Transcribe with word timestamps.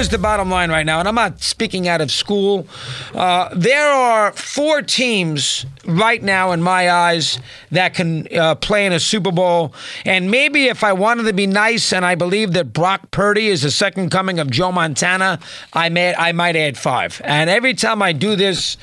Is 0.00 0.08
the 0.08 0.16
bottom 0.16 0.48
line 0.48 0.70
right 0.70 0.86
now, 0.86 0.98
and 0.98 1.06
I'm 1.06 1.14
not 1.14 1.42
speaking 1.42 1.86
out 1.86 2.00
of 2.00 2.10
school. 2.10 2.66
Uh, 3.14 3.50
there 3.54 3.92
are 3.92 4.32
four 4.32 4.80
teams 4.80 5.66
right 5.84 6.22
now, 6.22 6.52
in 6.52 6.62
my 6.62 6.90
eyes, 6.90 7.38
that 7.70 7.94
can 7.94 8.26
uh, 8.36 8.54
play 8.54 8.86
in 8.86 8.92
a 8.92 9.00
Super 9.00 9.30
Bowl. 9.30 9.74
And 10.04 10.30
maybe 10.30 10.66
if 10.66 10.84
I 10.84 10.92
wanted 10.92 11.24
to 11.24 11.32
be 11.32 11.46
nice 11.46 11.92
and 11.92 12.04
I 12.04 12.14
believe 12.14 12.52
that 12.52 12.72
Brock 12.72 13.10
Purdy 13.10 13.48
is 13.48 13.62
the 13.62 13.70
second 13.70 14.10
coming 14.10 14.38
of 14.38 14.50
Joe 14.50 14.72
Montana, 14.72 15.38
I, 15.72 15.88
may, 15.88 16.14
I 16.14 16.32
might 16.32 16.56
add 16.56 16.76
five. 16.76 17.20
And 17.24 17.50
every 17.50 17.74
time 17.74 18.02
I 18.02 18.12
do 18.12 18.36
this, 18.36 18.76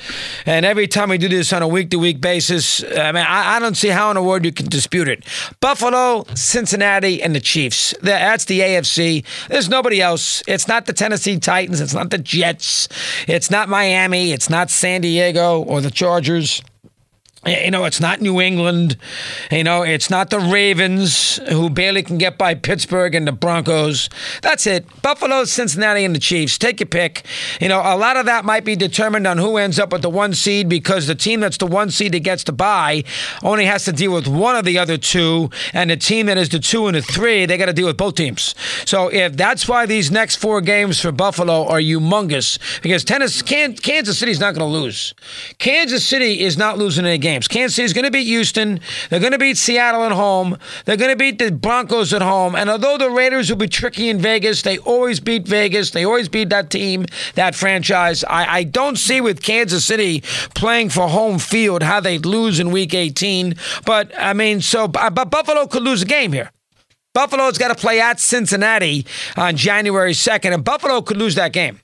and 0.46 0.64
every 0.64 0.86
time 0.86 1.08
we 1.08 1.18
do 1.18 1.28
this 1.28 1.52
on 1.52 1.62
a 1.62 1.68
week 1.68 1.90
to 1.90 1.98
week 1.98 2.20
basis, 2.20 2.82
I 2.82 3.12
mean, 3.12 3.24
I, 3.26 3.56
I 3.56 3.58
don't 3.58 3.76
see 3.76 3.88
how 3.88 4.10
in 4.10 4.14
the 4.14 4.22
world 4.22 4.44
you 4.44 4.52
can 4.52 4.66
dispute 4.66 5.08
it. 5.08 5.24
Buffalo, 5.60 6.26
Cincinnati, 6.34 7.22
and 7.22 7.34
the 7.34 7.40
Chiefs. 7.40 7.94
That's 8.02 8.44
the 8.44 8.60
AFC. 8.60 9.24
There's 9.48 9.68
nobody 9.68 10.00
else. 10.00 10.42
It's 10.46 10.68
not 10.68 10.86
the 10.86 10.92
Tennessee 11.08 11.38
Titans. 11.38 11.80
It's 11.80 11.94
not 11.94 12.10
the 12.10 12.18
Jets. 12.18 12.86
It's 13.26 13.50
not 13.50 13.70
Miami. 13.70 14.32
It's 14.32 14.50
not 14.50 14.68
San 14.68 15.00
Diego 15.00 15.62
or 15.62 15.80
the 15.80 15.90
Chargers. 15.90 16.60
You 17.48 17.70
know, 17.70 17.84
it's 17.84 18.00
not 18.00 18.20
New 18.20 18.40
England. 18.40 18.96
You 19.50 19.64
know, 19.64 19.82
it's 19.82 20.10
not 20.10 20.30
the 20.30 20.38
Ravens 20.38 21.38
who 21.48 21.70
barely 21.70 22.02
can 22.02 22.18
get 22.18 22.36
by 22.36 22.54
Pittsburgh 22.54 23.14
and 23.14 23.26
the 23.26 23.32
Broncos. 23.32 24.10
That's 24.42 24.66
it. 24.66 24.86
Buffalo, 25.02 25.44
Cincinnati, 25.44 26.04
and 26.04 26.14
the 26.14 26.20
Chiefs. 26.20 26.58
Take 26.58 26.80
your 26.80 26.88
pick. 26.88 27.24
You 27.60 27.68
know, 27.68 27.80
a 27.80 27.96
lot 27.96 28.16
of 28.16 28.26
that 28.26 28.44
might 28.44 28.64
be 28.64 28.76
determined 28.76 29.26
on 29.26 29.38
who 29.38 29.56
ends 29.56 29.78
up 29.78 29.92
with 29.92 30.02
the 30.02 30.10
one 30.10 30.34
seed 30.34 30.68
because 30.68 31.06
the 31.06 31.14
team 31.14 31.40
that's 31.40 31.56
the 31.56 31.66
one 31.66 31.90
seed 31.90 32.12
that 32.12 32.20
gets 32.20 32.44
to 32.44 32.52
bye 32.52 33.04
only 33.42 33.64
has 33.64 33.84
to 33.86 33.92
deal 33.92 34.12
with 34.12 34.28
one 34.28 34.56
of 34.56 34.64
the 34.64 34.78
other 34.78 34.98
two, 34.98 35.50
and 35.72 35.90
the 35.90 35.96
team 35.96 36.26
that 36.26 36.36
is 36.36 36.48
the 36.48 36.58
two 36.58 36.86
and 36.86 36.96
the 36.96 37.02
three, 37.02 37.46
they 37.46 37.56
got 37.56 37.66
to 37.66 37.72
deal 37.72 37.86
with 37.86 37.96
both 37.96 38.14
teams. 38.14 38.54
So 38.84 39.08
if 39.08 39.36
that's 39.36 39.68
why 39.68 39.86
these 39.86 40.10
next 40.10 40.36
four 40.36 40.60
games 40.60 41.00
for 41.00 41.12
Buffalo 41.12 41.66
are 41.66 41.80
humongous, 41.80 42.58
because 42.82 43.04
tennis, 43.04 43.42
Kansas 43.42 44.18
City's 44.18 44.40
not 44.40 44.54
going 44.54 44.70
to 44.70 44.78
lose. 44.78 45.14
Kansas 45.58 46.04
City 46.04 46.40
is 46.40 46.56
not 46.58 46.78
losing 46.78 47.04
any 47.04 47.18
games. 47.38 47.48
Kansas 47.48 47.76
City's 47.76 47.92
going 47.92 48.04
to 48.04 48.10
beat 48.10 48.24
Houston. 48.24 48.80
They're 49.10 49.20
going 49.20 49.32
to 49.32 49.38
beat 49.38 49.56
Seattle 49.56 50.04
at 50.04 50.12
home. 50.12 50.58
They're 50.84 50.96
going 50.96 51.10
to 51.10 51.16
beat 51.16 51.38
the 51.38 51.50
Broncos 51.52 52.12
at 52.12 52.22
home. 52.22 52.54
And 52.54 52.70
although 52.70 52.98
the 52.98 53.10
Raiders 53.10 53.50
will 53.50 53.56
be 53.56 53.68
tricky 53.68 54.08
in 54.08 54.18
Vegas, 54.18 54.62
they 54.62 54.78
always 54.78 55.20
beat 55.20 55.46
Vegas. 55.46 55.90
They 55.90 56.04
always 56.04 56.28
beat 56.28 56.50
that 56.50 56.70
team, 56.70 57.06
that 57.34 57.54
franchise. 57.54 58.24
I, 58.24 58.58
I 58.58 58.62
don't 58.64 58.96
see 58.96 59.20
with 59.20 59.42
Kansas 59.42 59.84
City 59.84 60.22
playing 60.54 60.90
for 60.90 61.08
home 61.08 61.38
field 61.38 61.82
how 61.82 62.00
they'd 62.00 62.26
lose 62.26 62.60
in 62.60 62.70
Week 62.70 62.94
18. 62.94 63.54
But 63.84 64.12
I 64.18 64.32
mean, 64.32 64.60
so 64.60 64.84
uh, 64.94 65.10
but 65.10 65.30
Buffalo 65.30 65.66
could 65.66 65.82
lose 65.82 66.02
a 66.02 66.06
game 66.06 66.32
here. 66.32 66.50
Buffalo's 67.14 67.58
got 67.58 67.68
to 67.68 67.74
play 67.74 68.00
at 68.00 68.20
Cincinnati 68.20 69.04
on 69.36 69.56
January 69.56 70.12
2nd, 70.12 70.54
and 70.54 70.62
Buffalo 70.62 71.00
could 71.02 71.16
lose 71.16 71.34
that 71.34 71.52
game. 71.52 71.80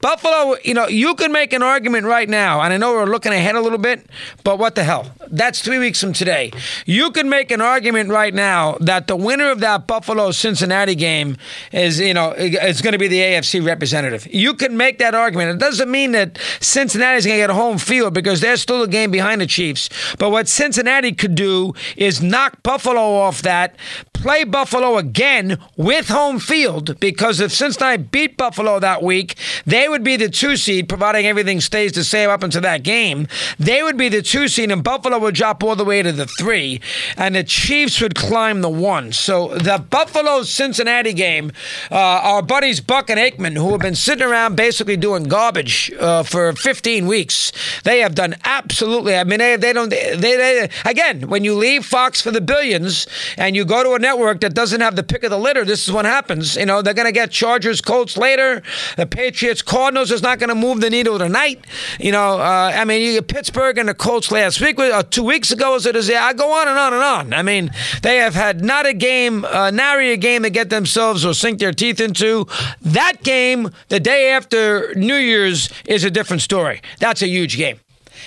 Buffalo, 0.00 0.56
you 0.64 0.74
know, 0.74 0.88
you 0.88 1.14
can 1.14 1.32
make 1.32 1.52
an 1.52 1.62
argument 1.62 2.06
right 2.06 2.28
now, 2.28 2.60
and 2.60 2.72
I 2.72 2.76
know 2.76 2.92
we're 2.92 3.06
looking 3.06 3.32
ahead 3.32 3.54
a 3.54 3.60
little 3.60 3.78
bit, 3.78 4.06
but 4.44 4.58
what 4.58 4.74
the 4.74 4.84
hell? 4.84 5.12
That's 5.28 5.60
three 5.60 5.78
weeks 5.78 6.00
from 6.00 6.12
today. 6.12 6.52
You 6.86 7.10
can 7.10 7.28
make 7.28 7.50
an 7.50 7.60
argument 7.60 8.10
right 8.10 8.34
now 8.34 8.76
that 8.80 9.06
the 9.06 9.16
winner 9.16 9.50
of 9.50 9.60
that 9.60 9.86
Buffalo 9.86 10.30
Cincinnati 10.30 10.94
game 10.94 11.36
is, 11.72 12.00
you 12.00 12.14
know, 12.14 12.34
it's 12.36 12.80
going 12.80 12.92
to 12.92 12.98
be 12.98 13.08
the 13.08 13.20
AFC 13.20 13.64
representative. 13.64 14.26
You 14.32 14.54
can 14.54 14.76
make 14.76 14.98
that 14.98 15.14
argument. 15.14 15.50
It 15.50 15.58
doesn't 15.58 15.90
mean 15.90 16.12
that 16.12 16.38
Cincinnati's 16.60 17.24
going 17.24 17.36
to 17.36 17.42
get 17.42 17.50
a 17.50 17.54
home 17.54 17.78
field 17.78 18.14
because 18.14 18.40
they're 18.40 18.56
still 18.56 18.82
a 18.82 18.88
game 18.88 19.10
behind 19.10 19.40
the 19.40 19.46
Chiefs. 19.46 19.88
But 20.18 20.30
what 20.30 20.48
Cincinnati 20.48 21.12
could 21.12 21.34
do 21.34 21.74
is 21.96 22.22
knock 22.22 22.62
Buffalo 22.62 23.00
off 23.00 23.42
that, 23.42 23.76
play 24.12 24.44
Buffalo 24.44 24.98
again 24.98 25.58
with 25.76 26.08
home 26.08 26.38
field 26.38 26.98
because 27.00 27.40
if 27.40 27.52
Cincinnati 27.52 28.02
beat 28.02 28.36
Buffalo 28.36 28.78
that 28.78 29.02
week, 29.02 29.36
they 29.64 29.88
would 29.88 30.04
be 30.04 30.16
the 30.16 30.28
two 30.28 30.56
seed, 30.56 30.88
providing 30.88 31.26
everything 31.26 31.60
stays 31.60 31.92
the 31.92 32.04
same 32.04 32.30
up 32.30 32.42
until 32.42 32.62
that 32.62 32.82
game. 32.82 33.28
They 33.58 33.82
would 33.82 33.96
be 33.96 34.08
the 34.08 34.22
two 34.22 34.48
seed, 34.48 34.70
and 34.70 34.82
Buffalo 34.82 35.18
would 35.18 35.34
drop 35.34 35.62
all 35.62 35.76
the 35.76 35.84
way 35.84 36.02
to 36.02 36.12
the 36.12 36.26
three, 36.26 36.80
and 37.16 37.34
the 37.34 37.44
Chiefs 37.44 38.00
would 38.00 38.14
climb 38.14 38.60
the 38.60 38.70
one. 38.70 39.12
So 39.12 39.48
the 39.48 39.78
Buffalo 39.78 40.42
Cincinnati 40.42 41.12
game, 41.12 41.52
uh, 41.90 41.96
our 41.96 42.42
buddies 42.42 42.80
Buck 42.80 43.10
and 43.10 43.18
Aikman, 43.18 43.56
who 43.56 43.70
have 43.72 43.80
been 43.80 43.94
sitting 43.94 44.26
around 44.26 44.56
basically 44.56 44.96
doing 44.96 45.24
garbage 45.24 45.92
uh, 46.00 46.22
for 46.22 46.52
15 46.52 47.06
weeks, 47.06 47.52
they 47.84 48.00
have 48.00 48.14
done 48.14 48.34
absolutely. 48.44 49.16
I 49.16 49.24
mean, 49.24 49.38
they, 49.38 49.56
they 49.56 49.72
don't. 49.72 49.90
They, 49.90 50.16
they 50.16 50.70
again, 50.84 51.28
when 51.28 51.44
you 51.44 51.54
leave 51.54 51.84
Fox 51.84 52.20
for 52.20 52.30
the 52.30 52.40
billions 52.40 53.06
and 53.36 53.54
you 53.54 53.64
go 53.64 53.82
to 53.82 53.92
a 53.92 53.98
network 53.98 54.40
that 54.40 54.54
doesn't 54.54 54.80
have 54.80 54.96
the 54.96 55.02
pick 55.02 55.22
of 55.24 55.30
the 55.30 55.38
litter, 55.38 55.64
this 55.64 55.86
is 55.86 55.92
what 55.92 56.04
happens. 56.04 56.56
You 56.56 56.66
know, 56.66 56.82
they're 56.82 56.94
going 56.94 57.06
to 57.06 57.12
get 57.12 57.30
Chargers, 57.30 57.80
Colts 57.80 58.16
later. 58.16 58.62
The 58.96 59.06
Patriots 59.06 59.51
Patriots 59.52 59.70
Cardinals 59.70 60.10
is 60.10 60.22
not 60.22 60.38
going 60.38 60.48
to 60.48 60.54
move 60.54 60.80
the 60.80 60.88
needle 60.88 61.18
tonight. 61.18 61.62
You 62.00 62.10
know, 62.10 62.40
uh, 62.40 62.72
I 62.74 62.86
mean, 62.86 63.02
you 63.02 63.20
Pittsburgh 63.20 63.76
and 63.76 63.86
the 63.86 63.92
Colts 63.92 64.32
last 64.32 64.62
week, 64.62 64.78
uh, 64.78 65.02
two 65.02 65.24
weeks 65.24 65.50
ago, 65.50 65.74
as 65.74 65.84
it 65.84 65.94
is. 65.94 66.10
I 66.10 66.32
go 66.32 66.52
on 66.52 66.68
and 66.68 66.78
on 66.78 66.94
and 66.94 67.02
on. 67.02 67.34
I 67.34 67.42
mean, 67.42 67.70
they 68.00 68.16
have 68.16 68.34
had 68.34 68.64
not 68.64 68.86
a 68.86 68.94
game, 68.94 69.44
uh, 69.44 69.70
nary 69.70 70.12
a 70.12 70.16
game 70.16 70.44
to 70.44 70.50
get 70.50 70.70
themselves 70.70 71.26
or 71.26 71.34
sink 71.34 71.58
their 71.58 71.72
teeth 71.72 72.00
into. 72.00 72.46
That 72.80 73.22
game, 73.22 73.70
the 73.88 74.00
day 74.00 74.30
after 74.30 74.94
New 74.94 75.16
Year's, 75.16 75.68
is 75.84 76.02
a 76.02 76.10
different 76.10 76.40
story. 76.40 76.80
That's 76.98 77.20
a 77.20 77.28
huge 77.28 77.58
game. 77.58 77.78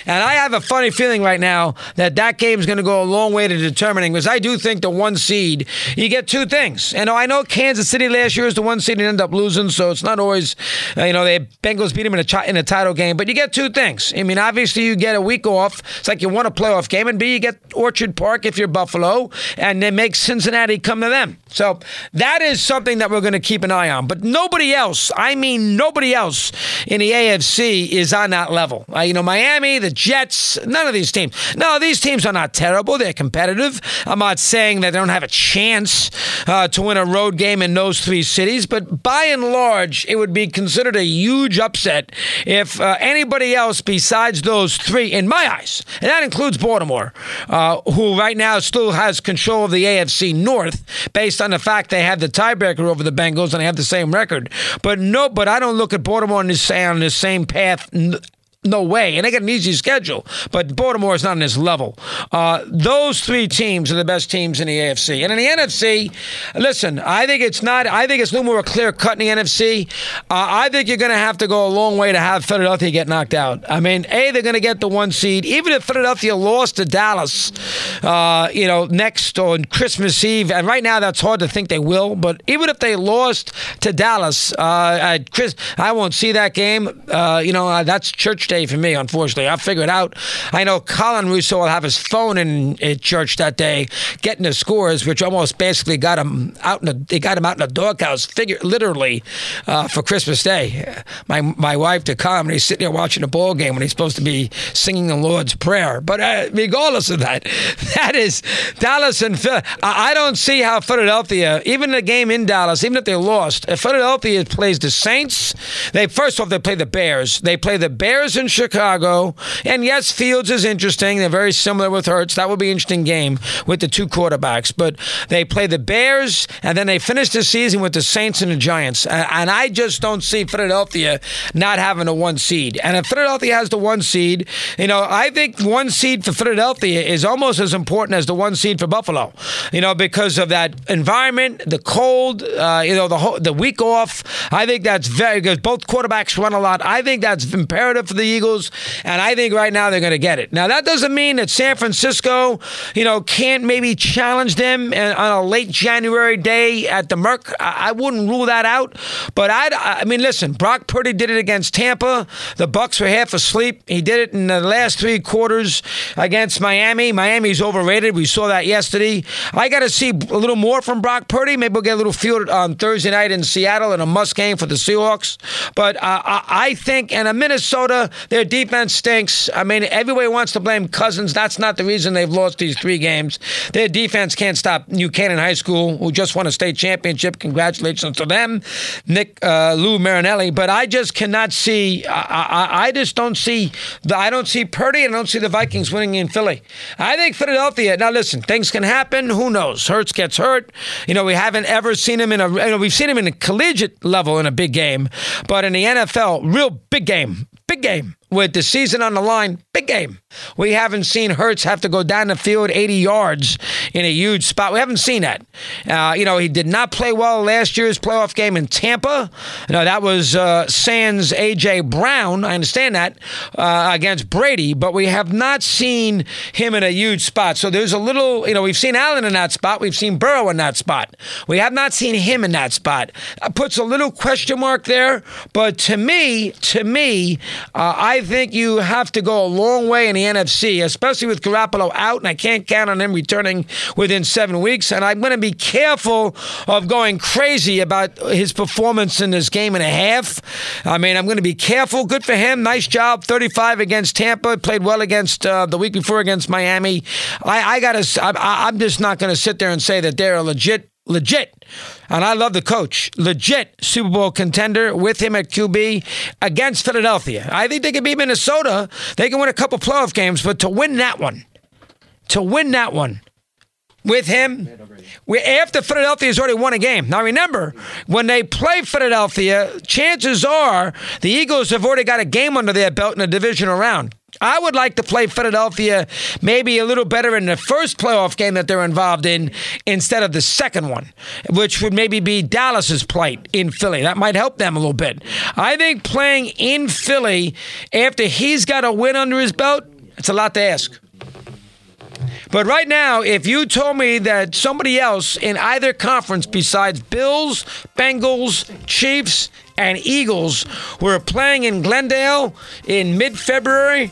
And 0.06 0.24
I 0.24 0.34
have 0.34 0.54
a 0.54 0.62
funny 0.62 0.92
feeling 0.92 1.22
right 1.22 1.40
now 1.40 1.76
that 1.96 2.16
that 2.16 2.38
game 2.38 2.60
is 2.60 2.66
going 2.66 2.78
to 2.78 2.84
go 2.84 3.02
a 3.02 3.06
long 3.06 3.34
way 3.34 3.48
to 3.48 3.58
determining 3.58 4.14
because 4.14 4.28
I 4.28 4.40
do 4.40 4.58
think 4.58 4.82
the 4.82 4.90
one 4.90 5.16
seed, 5.16 5.68
you 5.96 6.10
get 6.10 6.28
two 6.28 6.46
things. 6.46 6.94
And 6.94 7.10
I 7.10 7.26
know 7.26 7.44
Kansas 7.44 7.90
City 7.90 8.10
last 8.10 8.36
year 8.36 8.48
is 8.48 8.54
the 8.54 8.62
one 8.62 8.80
seed 8.80 8.98
and 8.98 9.08
ended 9.08 9.22
up 9.22 9.34
losing, 9.34 9.70
so 9.70 9.92
it's 9.92 10.04
not 10.04 10.20
always, 10.20 10.56
you 10.96 11.14
know, 11.14 11.26
the 11.26 11.48
Bengals 11.64 11.94
beat 11.94 12.04
them 12.04 12.14
in 12.14 12.26
a, 12.26 12.44
in 12.50 12.58
a 12.58 12.64
title 12.64 12.94
game, 12.94 13.18
but 13.18 13.28
you 13.28 13.34
get 13.34 13.54
two 13.54 13.70
things. 13.70 14.14
I 14.16 14.24
mean, 14.24 14.38
obviously, 14.38 14.84
you 14.86 14.96
get 14.96 15.16
a 15.16 15.22
week 15.22 15.48
off. 15.48 15.82
It's 16.00 16.08
like 16.08 16.22
you 16.22 16.30
want 16.30 16.48
a 16.48 16.52
playoff 16.52 16.90
game, 16.90 17.08
and 17.08 17.20
B, 17.20 17.34
you 17.34 17.40
get 17.40 17.58
Orchard 17.74 18.16
Park 18.16 18.46
if 18.46 18.58
you're 18.58 18.68
Buffalo, 18.68 19.30
and 19.58 19.84
it 19.84 19.94
makes 19.94 20.20
Cincinnati 20.20 20.80
come 20.80 21.02
to 21.02 21.10
them. 21.10 21.38
So 21.50 21.80
that 22.14 22.42
is 22.42 22.62
something 22.62 22.98
that 23.00 23.10
we're 23.10 23.22
going 23.22 23.34
to 23.34 23.40
keep 23.40 23.64
an 23.64 23.72
eye 23.72 23.90
on. 23.90 24.08
But 24.08 24.24
nobody 24.24 24.74
else, 24.74 25.12
I 25.16 25.36
mean, 25.36 25.76
nobody 25.76 26.14
else 26.14 26.52
in 26.88 27.00
the 27.00 27.12
AFC 27.12 27.90
is 27.90 28.14
on 28.14 28.32
that 28.32 28.52
level. 28.52 28.86
Uh, 28.94 29.02
you 29.02 29.14
know, 29.14 29.24
Miami, 29.24 29.80
the 29.86 29.92
Jets, 29.92 30.58
none 30.66 30.88
of 30.88 30.94
these 30.94 31.12
teams. 31.12 31.34
No, 31.56 31.78
these 31.80 32.00
teams 32.00 32.26
are 32.26 32.34
not 32.34 32.54
terrible. 32.54 32.98
They're 32.98 33.14
competitive. 33.14 33.80
I'm 34.06 34.20
not 34.20 34.40
saying 34.40 34.82
that 34.82 34.92
they 34.92 34.98
don't 34.98 35.10
have 35.10 35.24
a 35.24 35.28
chance 35.28 36.10
uh, 36.48 36.68
to 36.70 36.82
win 36.82 36.98
a 36.98 37.06
road 37.06 37.38
game 37.38 37.62
in 37.62 37.74
those 37.76 38.04
three 38.04 38.24
cities, 38.24 38.66
but 38.66 39.04
by 39.04 39.26
and 39.26 39.44
large, 39.44 40.06
it 40.08 40.16
would 40.16 40.34
be 40.34 40.48
considered 40.48 40.96
a 40.96 41.04
huge 41.04 41.60
upset 41.60 42.12
if 42.46 42.82
uh, 42.82 42.98
anybody 43.00 43.54
else 43.56 43.82
besides 43.82 44.42
those 44.42 44.78
three, 44.78 45.12
in 45.12 45.28
my 45.28 45.48
eyes, 45.60 45.84
and 46.02 46.10
that 46.10 46.24
includes 46.24 46.58
Baltimore, 46.58 47.14
uh, 47.48 47.82
who 47.92 48.18
right 48.18 48.36
now 48.36 48.60
still 48.60 48.92
has 48.92 49.20
control 49.20 49.66
of 49.66 49.72
the 49.72 49.84
AFC 49.84 50.34
North 50.34 50.84
based 51.14 51.42
on 51.42 51.52
the 51.52 51.60
fact 51.60 51.92
they 51.92 52.04
have 52.04 52.20
the 52.20 52.28
tiebreaker 52.28 52.80
over 52.80 53.04
the 53.04 53.12
Bengals 53.12 53.54
and 53.54 53.62
they 53.62 53.66
have 53.66 53.76
the 53.76 53.84
same 53.84 54.14
record. 54.14 54.50
But 54.82 55.00
no, 55.00 55.30
but 55.30 55.48
I 55.48 55.60
don't 55.60 55.76
look 55.76 55.94
at 55.94 56.04
Baltimore 56.04 56.40
on 56.40 56.48
the, 56.48 56.74
on 56.90 57.00
the 57.00 57.10
same 57.12 57.46
path 57.46 57.90
no 58.66 58.84
way. 58.84 59.16
And 59.16 59.26
they 59.26 59.32
got 59.32 59.42
an 59.42 59.50
easy 59.50 59.74
schedule, 59.74 60.26
but 60.52 60.76
Baltimore 60.76 61.16
is 61.16 61.24
not 61.24 61.32
on 61.32 61.40
this 61.40 61.58
level. 61.58 61.98
Uh, 62.32 62.64
those 62.68 63.22
three 63.22 63.48
teams 63.48 63.92
are 63.92 63.96
the 63.96 64.06
best 64.06 64.32
teams 64.32 64.60
in 64.60 64.68
the 64.68 64.78
AFC. 64.78 65.24
And 65.24 65.32
in 65.32 65.38
the 65.38 65.46
NFC, 65.46 66.14
listen, 66.56 67.00
I 67.00 67.26
think 67.26 67.42
it's 67.42 67.62
not, 67.62 67.88
I 67.88 68.08
think 68.08 68.22
it's 68.22 68.32
little 68.32 68.46
more 68.46 68.64
clear 68.64 68.92
cut 68.92 69.20
in 69.20 69.20
the 69.20 69.42
NFC. 69.42 69.88
Uh, 70.30 70.48
I 70.64 70.70
think 70.70 70.88
you're 70.88 70.98
going 70.98 71.12
to 71.12 71.18
have 71.18 71.38
to 71.38 71.48
go 71.48 71.68
a 71.68 71.70
long 71.70 71.98
way 71.98 72.12
to 72.12 72.20
have 72.20 72.46
Philadelphia 72.46 72.92
get 72.92 73.08
knocked 73.08 73.34
out. 73.34 73.64
I 73.70 73.80
mean, 73.80 74.06
A, 74.10 74.32
they're 74.32 74.42
going 74.42 74.54
to 74.56 74.60
get 74.60 74.80
the 74.80 74.88
one 74.88 75.12
seed. 75.12 75.46
Even 75.46 75.74
if 75.74 75.84
Philadelphia 75.84 76.36
lost 76.36 76.78
to 76.78 76.86
Dallas, 76.86 77.52
uh, 78.04 78.50
you 78.54 78.68
know, 78.68 78.86
next 78.86 79.38
on 79.40 79.66
Christmas 79.66 80.24
Eve, 80.24 80.52
and 80.52 80.68
right 80.68 80.84
now 80.84 81.00
that's 81.00 81.22
hard 81.22 81.40
to 81.40 81.48
think 81.48 81.70
they 81.70 81.80
will, 81.80 82.16
but 82.16 82.42
even 82.48 82.70
if 82.70 82.80
they 82.80 82.96
lost 82.96 83.54
to 83.82 83.94
Dallas, 83.94 84.54
uh, 84.54 85.20
Chris, 85.32 85.56
I 85.78 85.92
won't 85.92 86.14
see 86.14 86.32
that 86.34 86.54
game. 86.54 87.04
Uh, 87.10 87.42
you 87.44 87.54
know, 87.54 87.68
uh, 87.68 87.84
that's 87.84 88.12
church 88.12 88.48
day 88.48 88.55
day 88.56 88.66
for 88.66 88.78
me, 88.78 88.94
unfortunately. 88.94 89.48
I'll 89.48 89.58
figure 89.58 89.84
it 89.84 89.90
out. 89.90 90.16
I 90.54 90.64
know 90.64 90.80
Colin 90.80 91.28
Russo 91.28 91.60
will 91.60 91.66
have 91.66 91.84
his 91.84 91.98
phone 91.98 92.38
in 92.38 92.82
at 92.82 93.02
church 93.02 93.36
that 93.38 93.58
day, 93.58 93.88
getting 94.22 94.44
the 94.44 94.54
scores, 94.54 95.06
which 95.06 95.22
almost 95.22 95.58
basically 95.58 95.98
got 95.98 96.18
him 96.18 96.56
out 96.62 96.82
in 96.82 96.86
the, 96.86 96.94
they 96.94 97.20
got 97.20 97.38
him 97.38 97.46
out 97.46 97.60
in 97.60 97.68
the 97.68 97.74
doghouse, 97.74 98.26
figure 98.26 98.58
literally, 98.64 99.24
uh, 99.68 99.88
for 99.88 100.02
Christmas 100.02 100.42
Day. 100.44 101.04
My 101.28 101.42
my 101.42 101.76
wife 101.76 102.04
to 102.06 102.16
come 102.16 102.48
and 102.48 102.54
he's 102.54 102.64
sitting 102.64 102.86
there 102.86 102.92
watching 102.92 103.24
a 103.24 103.28
ball 103.28 103.54
game 103.56 103.76
when 103.76 103.82
he's 103.82 103.92
supposed 103.92 104.16
to 104.16 104.22
be 104.22 104.50
singing 104.74 105.08
the 105.08 105.16
Lord's 105.16 105.56
Prayer. 105.56 106.00
But 106.02 106.20
uh, 106.22 106.50
regardless 106.54 107.10
of 107.10 107.20
that, 107.20 107.44
that 107.96 108.16
is 108.16 108.42
Dallas 108.80 109.22
and 109.22 109.38
Phil. 109.38 109.62
I, 109.84 110.12
I 110.12 110.14
don't 110.14 110.38
see 110.38 110.62
how 110.62 110.80
Philadelphia, 110.80 111.62
even 111.66 111.92
the 111.92 112.02
game 112.02 112.32
in 112.32 112.46
Dallas, 112.46 112.84
even 112.84 112.98
if 112.98 113.06
they 113.06 113.16
lost, 113.16 113.66
if 113.68 113.82
Philadelphia 113.82 114.46
plays 114.46 114.80
the 114.80 114.92
Saints, 114.92 115.54
they 115.92 116.08
first 116.08 116.40
off 116.40 116.50
they 116.50 116.60
play 116.60 116.76
the 116.76 116.86
Bears. 116.86 117.42
They 117.42 117.58
play 117.58 117.78
the 117.78 117.90
Bears 117.90 118.38
in 118.38 118.45
Chicago, 118.48 119.36
and 119.64 119.84
yes, 119.84 120.12
Fields 120.12 120.50
is 120.50 120.66
interesting. 120.66 121.18
They're 121.20 121.30
very 121.30 121.52
similar 121.52 121.90
with 121.90 122.06
Hurts. 122.06 122.36
That 122.36 122.50
will 122.50 122.58
be 122.58 122.68
an 122.68 122.74
interesting 122.74 123.04
game 123.04 123.40
with 123.66 123.80
the 123.80 123.88
two 123.88 124.08
quarterbacks. 124.08 124.74
But 124.76 124.98
they 125.30 125.46
play 125.46 125.68
the 125.68 125.80
Bears, 125.80 126.48
and 126.64 126.78
then 126.78 126.88
they 126.88 127.00
finish 127.00 127.30
the 127.30 127.44
season 127.44 127.82
with 127.82 127.94
the 127.94 128.02
Saints 128.02 128.42
and 128.42 128.52
the 128.52 128.58
Giants. 128.58 129.06
And 129.06 129.50
I 129.50 129.70
just 129.70 130.02
don't 130.02 130.22
see 130.22 130.44
Philadelphia 130.46 131.20
not 131.54 131.80
having 131.80 132.08
a 132.08 132.14
one 132.14 132.38
seed. 132.38 132.80
And 132.84 132.98
if 132.98 133.08
Philadelphia 133.08 133.56
has 133.56 133.70
the 133.70 133.78
one 133.78 134.02
seed, 134.02 134.48
you 134.78 134.88
know, 134.88 135.06
I 135.08 135.30
think 135.30 135.60
one 135.60 135.90
seed 135.90 136.26
for 136.26 136.32
Philadelphia 136.32 137.02
is 137.02 137.24
almost 137.26 137.60
as 137.60 137.74
important 137.74 138.16
as 138.16 138.26
the 138.26 138.36
one 138.36 138.56
seed 138.56 138.80
for 138.80 138.88
Buffalo. 138.88 139.34
You 139.72 139.82
know, 139.82 139.96
because 139.96 140.38
of 140.38 140.50
that 140.50 140.76
environment, 140.90 141.62
the 141.66 141.80
cold, 141.80 142.44
uh, 142.44 142.82
you 142.86 142.96
know, 142.96 143.08
the 143.08 143.18
whole, 143.18 143.40
the 143.40 143.54
week 143.54 143.82
off. 143.82 144.24
I 144.52 144.66
think 144.66 144.84
that's 144.84 145.08
very 145.08 145.42
good. 145.42 145.62
Both 145.62 145.88
quarterbacks 145.88 146.38
run 146.38 146.54
a 146.54 146.60
lot. 146.60 146.84
I 146.84 147.02
think 147.02 147.22
that's 147.22 147.54
imperative 147.54 148.08
for 148.08 148.14
the 148.14 148.25
Eagles, 148.26 148.72
and 149.04 149.22
I 149.22 149.36
think 149.36 149.54
right 149.54 149.72
now 149.72 149.90
they're 149.90 150.00
going 150.00 150.12
to 150.12 150.18
get 150.18 150.40
it. 150.40 150.52
Now 150.52 150.68
that 150.68 150.86
doesn't 150.86 151.14
mean 151.14 151.38
that 151.38 151.50
San 151.50 151.76
Francisco, 151.76 152.60
you 152.94 153.04
know, 153.04 153.22
can't 153.22 153.64
maybe 153.64 153.96
challenge 153.96 154.56
them 154.56 154.94
on 154.94 155.32
a 155.32 155.42
late 155.42 155.70
January 155.70 156.38
day 156.38 156.88
at 156.88 157.10
the 157.10 157.16
Merc. 157.16 157.54
I 157.60 157.92
wouldn't 157.92 158.28
rule 158.30 158.46
that 158.46 158.66
out, 158.66 158.98
but 159.36 159.50
I, 159.52 159.70
I 160.02 160.06
mean, 160.06 160.22
listen, 160.22 160.54
Brock 160.54 160.88
Purdy 160.88 161.14
did 161.14 161.30
it 161.30 161.38
against 161.38 161.74
Tampa. 161.74 162.28
The 162.58 162.68
Bucks 162.68 163.00
were 163.00 163.08
half 163.08 163.34
asleep. 163.34 163.84
He 163.88 164.02
did 164.02 164.20
it 164.20 164.34
in 164.34 164.48
the 164.48 164.62
last 164.62 165.00
three 165.00 165.20
quarters 165.20 165.82
against 166.18 166.62
Miami. 166.62 167.12
Miami's 167.12 167.62
overrated. 167.62 168.16
We 168.16 168.26
saw 168.26 168.48
that 168.48 168.66
yesterday. 168.66 169.24
I 169.54 169.70
got 169.70 169.80
to 169.80 169.90
see 169.90 170.10
a 170.10 170.14
little 170.14 170.56
more 170.56 170.82
from 170.82 171.02
Brock 171.02 171.28
Purdy. 171.28 171.58
Maybe 171.58 171.74
we'll 171.74 171.82
get 171.82 171.94
a 171.94 171.98
little 171.98 172.14
field 172.14 172.50
on 172.50 172.76
Thursday 172.76 173.12
night 173.12 173.32
in 173.32 173.44
Seattle 173.44 173.92
in 173.94 174.02
a 174.02 174.06
must 174.06 174.36
game 174.36 174.58
for 174.58 174.66
the 174.66 174.76
Seahawks. 174.76 175.38
But 175.76 175.96
uh, 175.98 176.22
I 176.24 176.76
think, 176.76 177.12
and 177.12 177.28
in 177.28 177.38
Minnesota, 177.38 178.10
their 178.30 178.46
defense 178.46 178.94
stinks. 178.94 179.50
I 179.54 179.64
mean, 179.64 179.84
everybody 179.84 180.28
wants 180.28 180.52
to 180.54 180.60
blame 180.60 180.88
Cousins. 180.88 181.34
That's 181.34 181.60
not 181.60 181.78
the 181.78 181.84
reason 181.84 182.14
they've 182.14 182.30
lost 182.30 182.58
these 182.58 182.78
three 182.80 182.98
games. 182.98 183.40
Their 183.74 183.88
defense 183.88 184.36
can't 184.36 184.58
stop 184.58 184.88
New 184.88 185.10
Canaan 185.10 185.38
High 185.38 185.54
School, 185.54 185.98
who 185.98 186.12
just 186.12 186.36
won 186.36 186.48
a 186.48 186.52
state 186.52 186.78
championship. 186.78 187.40
Congratulations 187.40 188.18
to 188.18 188.26
them, 188.26 188.62
Nick 189.08 189.44
uh, 189.44 189.74
Lou 189.74 190.00
Marinelli. 190.00 190.52
But 190.52 190.70
I 190.70 190.86
just 190.86 191.14
cannot 191.14 191.54
see. 191.54 192.06
I, 192.06 192.22
I, 192.22 192.86
I 192.88 192.92
just 192.92 193.16
don't 193.16 193.36
see. 193.36 193.72
The, 194.04 194.18
I 194.18 194.30
don't 194.30 194.48
see 194.48 194.66
Purdy, 194.66 195.06
and 195.06 195.14
I 195.14 195.18
don't 195.18 195.30
see 195.30 195.40
the 195.40 195.50
Vikings 195.50 195.92
winning 195.92 196.16
in 196.16 196.28
Philly. 196.28 196.62
I 196.98 197.16
think 197.16 197.36
Philadelphia. 197.36 197.98
Now 197.98 198.12
listen, 198.12 198.42
things 198.42 198.72
can 198.72 198.84
happen. 198.84 199.30
Who 199.30 199.50
knows? 199.50 199.88
Hurts 199.88 200.12
gets 200.12 200.38
hurt. 200.38 200.72
You 201.08 201.14
know, 201.14 201.24
we 201.24 201.34
haven't 201.34 201.66
ever 201.66 201.96
seen 201.96 202.20
him 202.20 202.32
in 202.32 202.42
a. 202.42 202.50
You 202.50 202.72
know, 202.72 202.78
we've 202.78 202.94
seen 202.94 203.10
him 203.10 203.18
in 203.18 203.28
a 203.28 203.32
collegiate 203.32 204.04
level 204.04 204.40
in 204.40 204.46
a 204.46 204.52
big 204.52 204.74
game, 204.74 205.10
but 205.48 205.66
in 205.66 205.74
the 205.74 205.84
NFL, 205.84 206.54
real 206.54 206.70
big 206.70 207.06
game, 207.06 207.48
big 207.68 207.82
game 207.82 208.16
with 208.36 208.54
the 208.54 208.62
season 208.62 209.02
on 209.02 209.14
the 209.14 209.22
line, 209.22 209.60
big 209.74 209.88
game. 209.88 210.20
We 210.58 210.74
haven't 210.74 211.06
seen 211.06 211.32
Hurts 211.32 211.64
have 211.64 211.82
to 211.82 211.90
go 211.90 212.04
down 212.04 212.28
the 212.28 212.36
field 212.36 212.70
80 212.70 212.96
yards 212.96 213.58
in 213.94 214.06
a 214.06 214.12
huge 214.12 214.46
spot. 214.46 214.74
We 214.74 214.80
haven't 214.80 214.98
seen 214.98 215.22
that. 215.22 215.46
Uh, 215.90 216.14
you 216.16 216.26
know, 216.26 216.38
he 216.38 216.48
did 216.48 216.68
not 216.68 216.92
play 216.92 217.14
well 217.14 217.42
last 217.42 217.78
year's 217.78 217.98
playoff 217.98 218.36
game 218.36 218.58
in 218.58 218.68
Tampa. 218.68 219.32
Know, 219.70 219.84
that 219.84 220.02
was 220.02 220.36
uh, 220.36 220.68
Sans 220.68 221.34
A.J. 221.34 221.82
Brown. 221.82 222.44
I 222.44 222.54
understand 222.54 222.96
that 222.96 223.18
uh, 223.58 223.92
against 223.94 224.30
Brady, 224.30 224.74
but 224.74 224.94
we 224.94 225.08
have 225.08 225.34
not 225.34 225.64
seen 225.64 226.26
him 226.54 226.74
in 226.74 226.84
a 226.84 226.90
huge 226.90 227.24
spot. 227.24 227.58
So 227.58 227.70
there's 227.70 227.94
a 227.94 227.98
little, 227.98 228.48
you 228.48 228.54
know, 228.54 228.62
we've 228.62 228.78
seen 228.78 228.96
Allen 228.96 229.26
in 229.26 229.34
that 229.34 229.52
spot. 229.52 229.82
We've 229.82 229.96
seen 229.96 230.18
Burrow 230.18 230.50
in 230.50 230.58
that 230.58 230.76
spot. 230.78 231.16
We 231.48 231.58
have 231.60 231.74
not 231.74 231.94
seen 231.94 232.16
him 232.16 232.44
in 232.44 232.52
that 232.52 232.74
spot. 232.74 233.12
That 233.42 233.56
puts 233.56 233.78
a 233.78 233.84
little 233.84 234.12
question 234.12 234.60
mark 234.60 234.86
there. 234.86 235.24
But 235.54 235.78
to 235.80 235.98
me, 235.98 236.52
to 236.52 236.84
me, 236.84 237.40
uh, 237.74 237.94
I 237.98 238.22
think 238.26 238.54
you 238.54 238.78
have 238.78 239.12
to 239.14 239.22
go 239.22 239.46
a 239.46 239.48
long 239.48 239.88
way 239.88 240.10
in 240.10 240.16
the 240.16 240.24
NFC, 240.24 240.84
especially 240.84 241.28
with 241.28 241.42
Garoppolo 241.42 241.92
out, 241.94 242.20
and 242.20 242.28
I 242.28 242.34
can't 242.34 242.68
count 242.68 242.90
on 242.90 243.00
him 243.00 243.14
returning 243.14 243.66
within 243.96 244.24
seven 244.24 244.60
weeks. 244.60 244.92
And 244.92 245.06
I'm 245.06 245.20
going 245.20 245.32
to 245.32 245.38
be 245.38 245.54
careful 245.54 246.36
of 246.68 246.88
going 246.88 247.18
crazy 247.18 247.80
about 247.80 248.18
his 248.20 248.52
performance 248.52 249.22
in 249.22 249.32
this 249.32 249.50
game 249.50 249.76
and 249.76 249.84
a 249.84 249.90
half. 249.90 250.42
I 250.86 250.98
mean, 250.98 251.16
I'm 251.16 251.26
going 251.26 251.38
to 251.38 251.44
be 251.44 251.56
careful. 251.56 252.06
Good 252.06 252.26
for 252.26 252.36
him. 252.36 252.64
Nice 252.64 252.88
job. 252.88 253.24
35 253.24 253.80
against 253.80 254.16
Tampa. 254.16 254.58
Played 254.58 254.84
well 254.84 255.02
against 255.02 255.46
uh, 255.46 255.66
the 255.66 255.78
week 255.78 255.94
before 255.94 256.20
against 256.20 256.50
Miami. 256.50 257.04
I, 257.44 257.76
I 257.76 257.80
got 257.80 258.04
to. 258.04 258.22
I'm 258.22 258.80
just 258.80 259.00
not 259.00 259.20
going 259.20 259.34
to 259.34 259.40
sit 259.40 259.60
there 259.60 259.70
and 259.70 259.82
say 259.82 260.02
that 260.02 260.18
they're 260.18 260.36
a 260.36 260.44
legit 260.44 260.90
legit. 261.06 261.66
And 262.10 262.24
I 262.24 262.34
love 262.34 262.54
the 262.54 262.62
coach. 262.62 263.12
Legit 263.18 263.76
Super 263.82 264.10
Bowl 264.10 264.32
contender 264.32 264.96
with 264.96 265.22
him 265.22 265.36
at 265.36 265.50
QB 265.50 266.04
against 266.42 266.86
Philadelphia. 266.86 267.48
I 267.52 267.68
think 267.68 267.84
they 267.84 267.92
can 267.92 268.04
beat 268.04 268.18
Minnesota. 268.18 268.90
They 269.18 269.30
can 269.30 269.40
win 269.40 269.50
a 269.50 269.54
couple 269.54 269.78
playoff 269.80 270.14
games, 270.14 270.42
but 270.44 270.60
to 270.60 270.70
win 270.70 270.98
that 270.98 271.20
one, 271.20 271.46
to 272.30 272.42
win 272.42 272.72
that 272.72 272.94
one 272.94 273.22
with 274.04 274.28
him, 274.28 274.70
we, 275.26 275.40
after 275.40 275.82
Philadelphia 275.82 276.28
has 276.28 276.38
already 276.38 276.54
won 276.54 276.74
a 276.74 276.78
game. 276.78 277.10
Now 277.10 277.24
remember, 277.24 277.74
when 278.06 278.28
they 278.28 278.44
play 278.44 278.82
Philadelphia, 278.84 279.80
chances 279.82 280.46
are 280.46 280.94
the 281.22 281.30
Eagles 281.30 281.72
have 281.72 281.84
already 281.84 282.04
got 282.04 282.20
a 282.20 282.26
game 282.26 282.56
under 282.56 282.72
their 282.72 282.92
belt 282.92 283.16
in 283.16 283.22
a 283.22 283.28
divisional 283.28 283.78
round. 283.78 284.14
I 284.42 284.60
would 284.60 284.76
like 284.76 284.96
to 284.96 285.04
play 285.04 285.28
Philadelphia 285.28 286.08
maybe 286.42 286.78
a 286.78 286.86
little 286.86 287.06
better 287.06 287.36
in 287.36 287.46
the 287.46 287.58
first 287.58 287.98
playoff 287.98 288.38
game 288.38 288.56
that 288.56 288.68
they're 288.68 288.84
involved 288.84 289.26
in 289.26 289.52
instead 289.86 290.24
of 290.24 290.32
the 290.32 290.42
second 290.42 290.90
one, 290.90 291.14
which 291.50 291.82
would 291.82 291.94
maybe 291.94 292.20
be 292.20 292.42
Dallas's 292.42 293.04
plight 293.04 293.48
in 293.54 293.72
Philly. 293.72 294.02
That 294.02 294.18
might 294.18 294.36
help 294.36 294.58
them 294.58 294.76
a 294.76 294.80
little 294.80 294.94
bit. 294.94 295.24
I 295.56 295.78
think 295.78 296.04
playing 296.04 296.48
in 296.58 296.88
Philly 296.88 297.56
after 297.94 298.24
he's 298.24 298.66
got 298.66 298.84
a 298.84 298.92
win 298.92 299.16
under 299.16 299.40
his 299.40 299.52
belt, 299.52 299.84
it's 300.18 300.30
a 300.30 300.34
lot 300.34 300.54
to 300.56 300.62
ask. 300.62 301.00
But 302.52 302.66
right 302.66 302.88
now, 302.88 303.22
if 303.22 303.46
you 303.46 303.66
told 303.66 303.98
me 303.98 304.18
that 304.20 304.56
somebody 304.56 305.00
else 305.00 305.36
in 305.36 305.58
either 305.58 305.94
conference 305.94 306.46
besides 306.46 307.02
Bills, 307.02 307.66
Bengals, 307.98 308.72
Chiefs, 308.86 309.50
and 309.78 309.98
Eagles 309.98 310.66
were 311.02 311.20
playing 311.20 311.64
in 311.64 311.82
Glendale 311.82 312.56
in 312.88 313.18
mid 313.18 313.38
February, 313.38 314.12